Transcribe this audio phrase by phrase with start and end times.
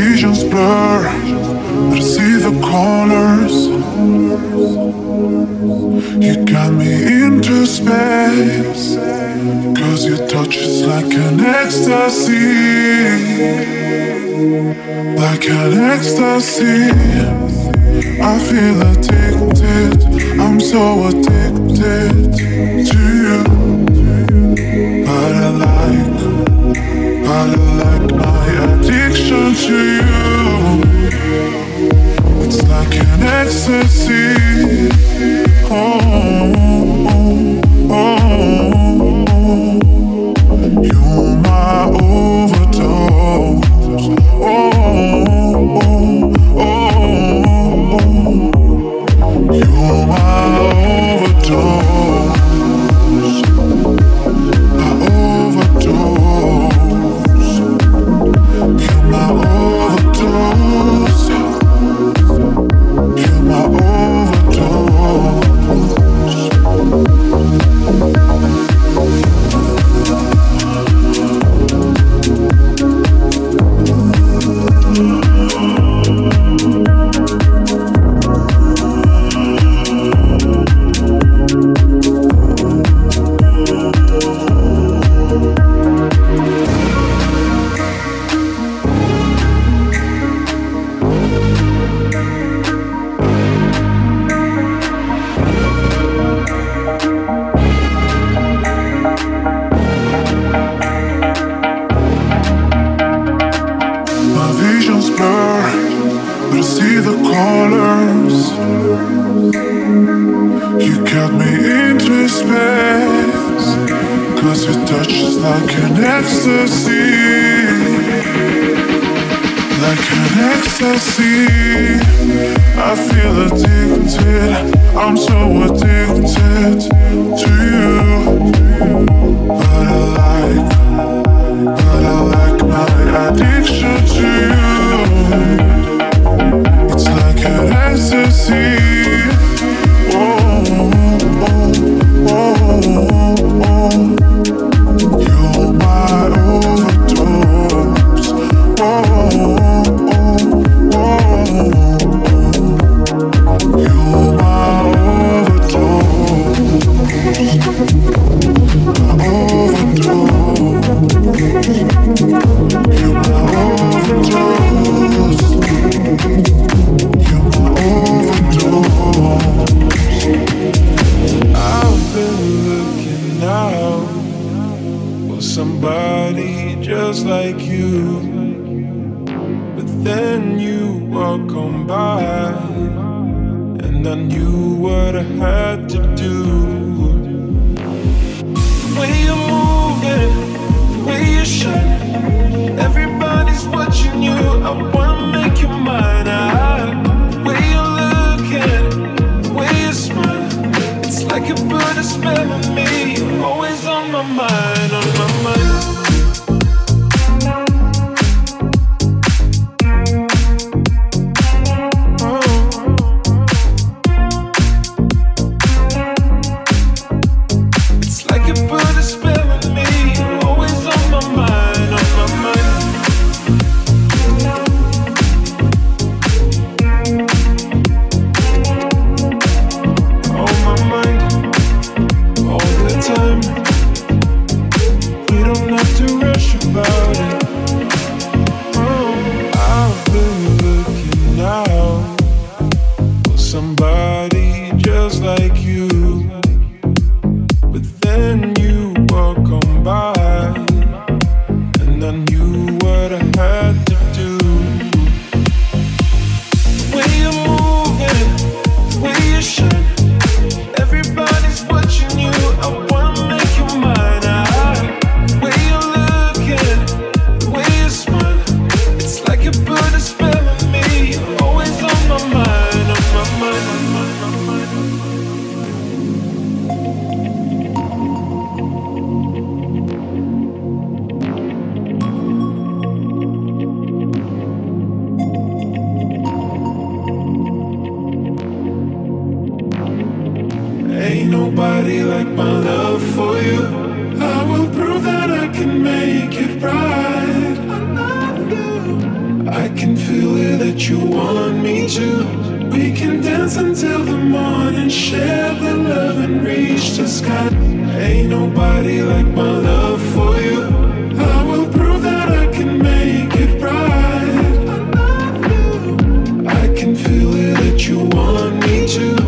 [0.00, 1.06] visions blur.
[1.96, 3.56] I see the colors.
[6.24, 6.92] You got me
[7.22, 8.84] into space.
[9.78, 12.48] Cause your touch is like an ecstasy.
[15.24, 16.80] Like an ecstasy.
[18.32, 19.96] I feel addicted.
[20.44, 22.14] I'm so addicted
[22.90, 23.38] to you.
[25.06, 26.20] But I like,
[27.24, 27.89] but I like
[29.54, 30.82] to you.
[32.44, 34.39] It's like an ecstasy.
[115.50, 117.10] like an ecstasy,
[119.84, 121.46] like an ecstasy.
[122.78, 124.52] I feel addicted,
[124.96, 126.80] I'm so addicted
[127.40, 127.90] to you,
[129.48, 130.69] but I like.
[193.68, 195.09] what you knew I wanted.
[291.60, 293.60] nobody like my love for you.
[294.18, 297.58] I will prove that I can make it right.
[299.46, 302.08] I can feel it that you want me to.
[302.72, 307.50] We can dance until the morning, share the love and reach the sky.
[308.06, 310.62] Ain't nobody like my love for you.
[311.18, 314.48] I will prove that I can make it right.
[316.62, 319.19] I can feel it that you want me to.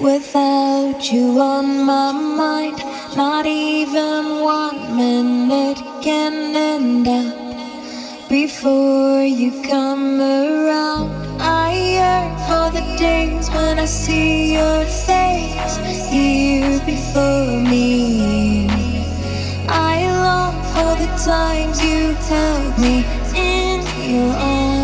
[0.00, 2.78] without you on my mind.
[3.16, 11.10] Not even one minute can end up before you come around.
[11.40, 15.76] I yearn for the days when I see your face
[16.10, 18.66] here before me.
[19.68, 23.04] I long for the times you held me
[23.36, 24.83] in your arms.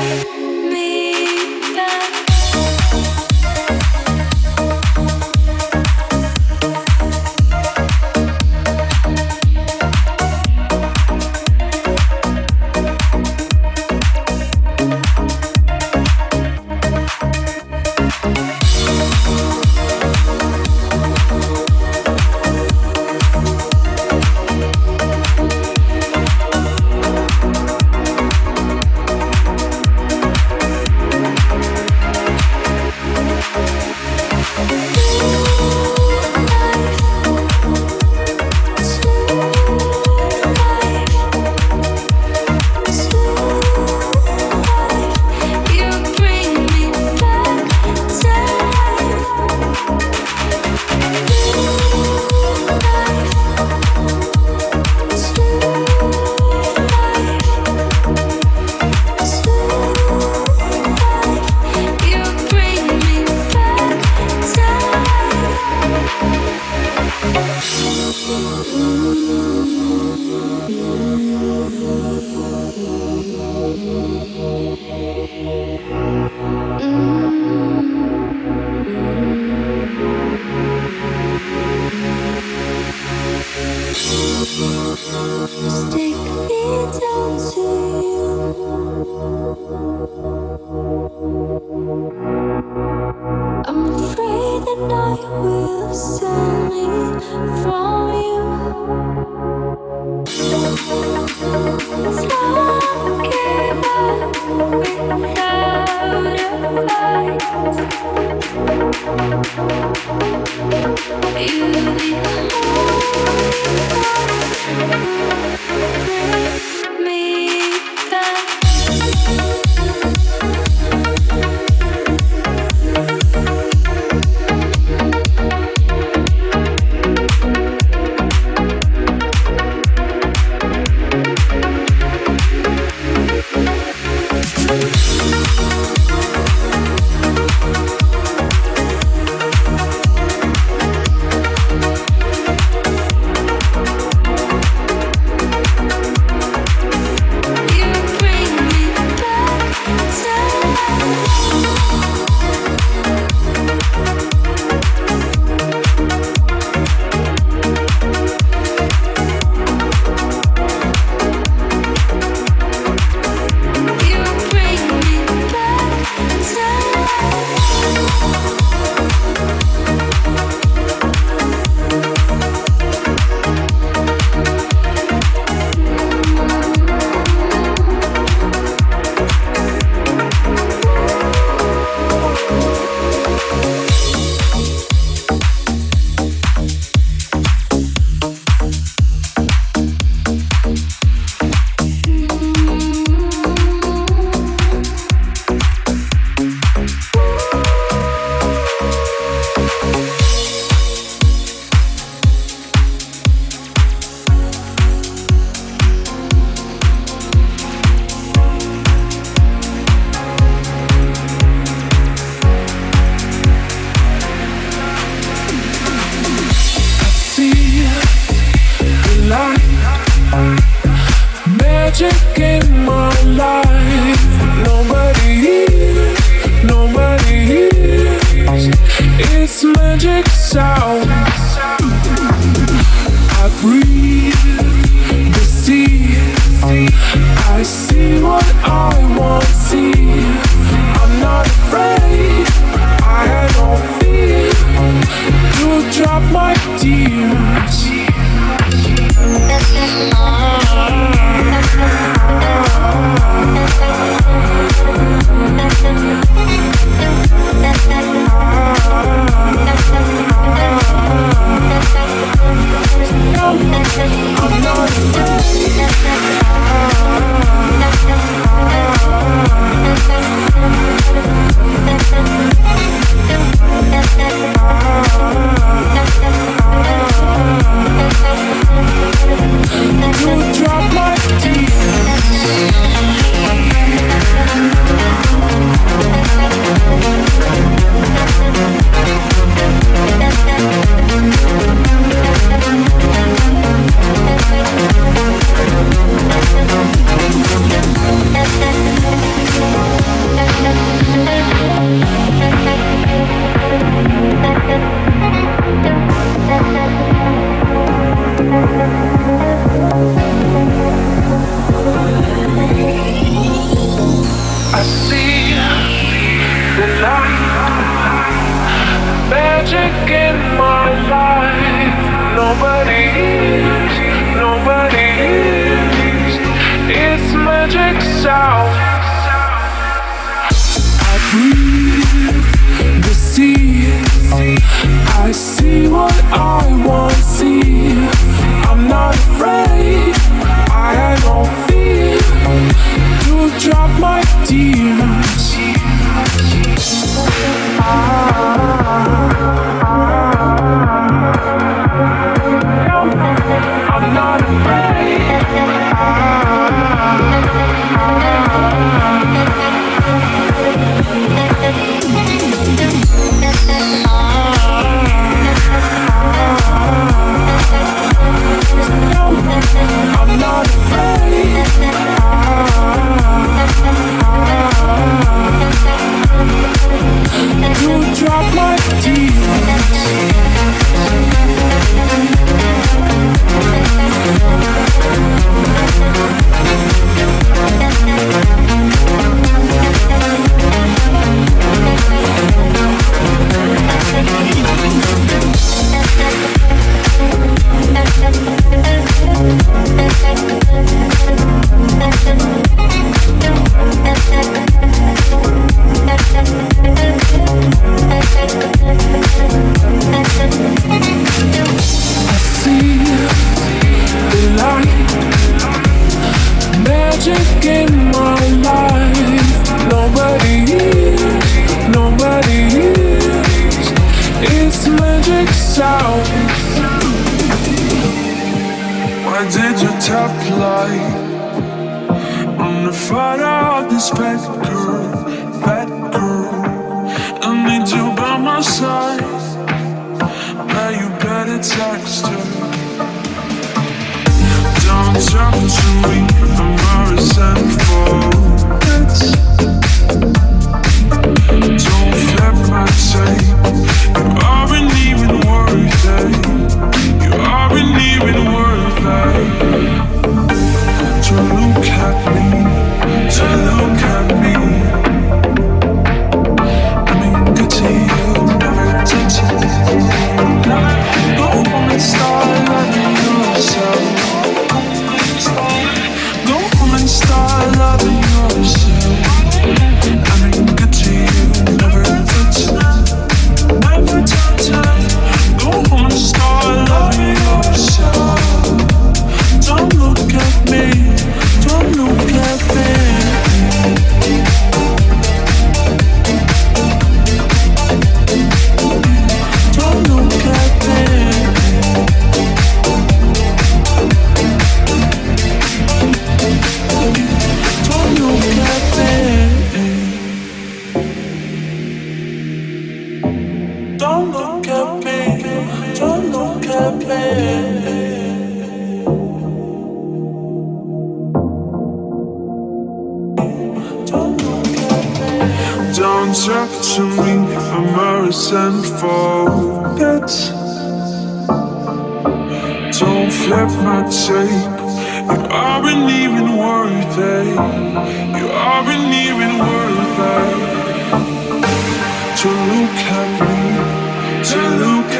[0.00, 0.39] Bye.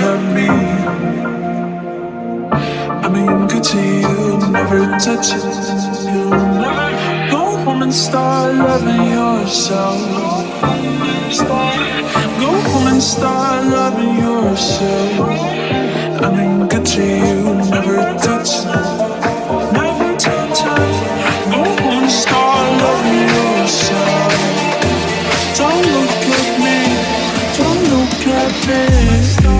[0.01, 0.49] from me.
[3.05, 5.45] I mean, good to you, never touch it.
[7.31, 10.01] Go home and start loving yourself.
[12.43, 15.13] Go home and start loving yourself.
[16.25, 17.39] I'm mean, good to you,
[17.75, 18.87] never touch it.
[19.79, 20.93] Never touch it.
[21.53, 24.33] Go home and start loving yourself.
[25.61, 26.79] Don't look at me.
[27.59, 29.60] Don't look at me.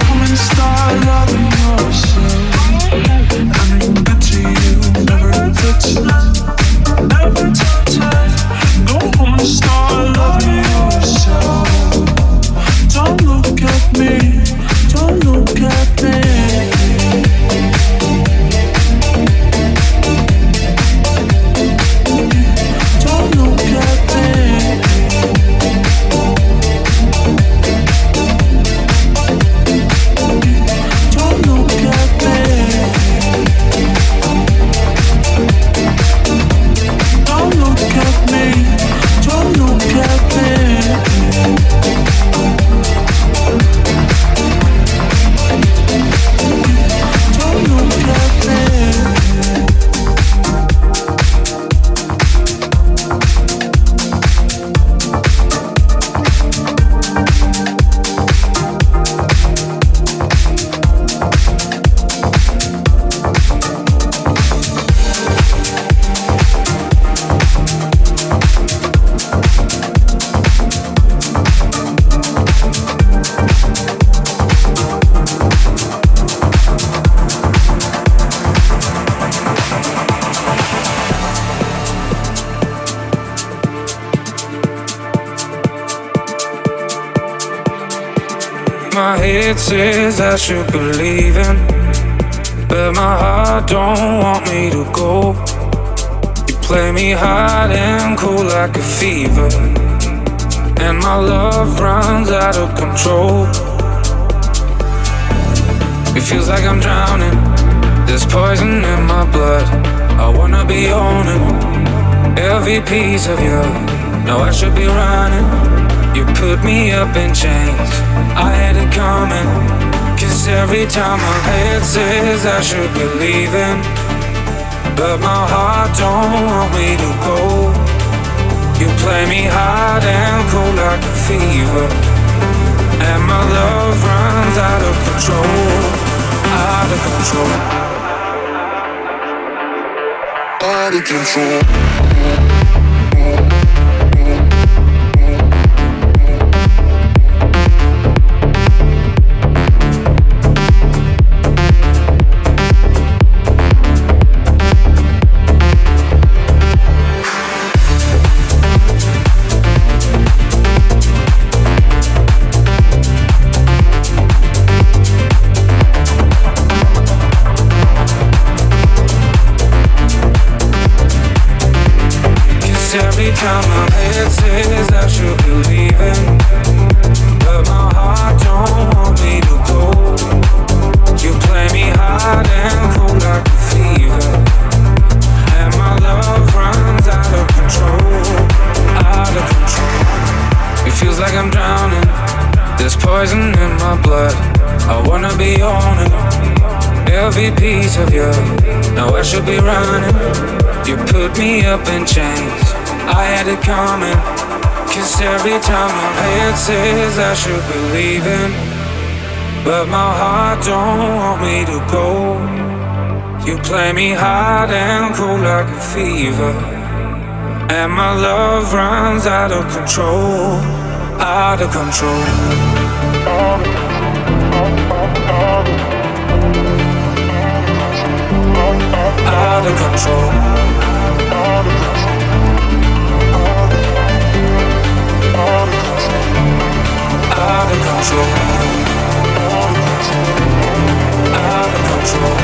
[90.23, 91.57] I should believe in,
[92.67, 95.33] but my heart don't want me to go.
[96.47, 99.49] You play me hot and cool like a fever,
[100.79, 103.47] and my love runs out of control.
[106.15, 107.35] It feels like I'm drowning.
[108.05, 109.65] There's poison in my blood.
[110.19, 111.43] I wanna be owning
[112.37, 113.61] every piece of you.
[114.23, 115.47] Now I should be running.
[116.15, 117.89] You put me up in chains.
[118.37, 119.80] I had it coming.
[120.47, 123.77] Every time my head says I should be leaving.
[124.95, 127.39] But my heart don't want me to go.
[128.81, 131.87] You play me hard and cold like a fever.
[133.09, 136.01] And my love runs out of control
[136.53, 137.51] out of control.
[140.63, 142.10] Out of control.
[206.71, 208.51] Says I should be leaving.
[209.67, 212.09] But my heart don't want me to go.
[213.45, 216.53] You play me hard and cool like a fever.
[217.77, 220.59] And my love runs out of control.
[221.19, 222.23] Out of control.
[229.43, 230.51] Out of control.
[238.01, 238.25] Control.
[241.35, 242.40] out of control.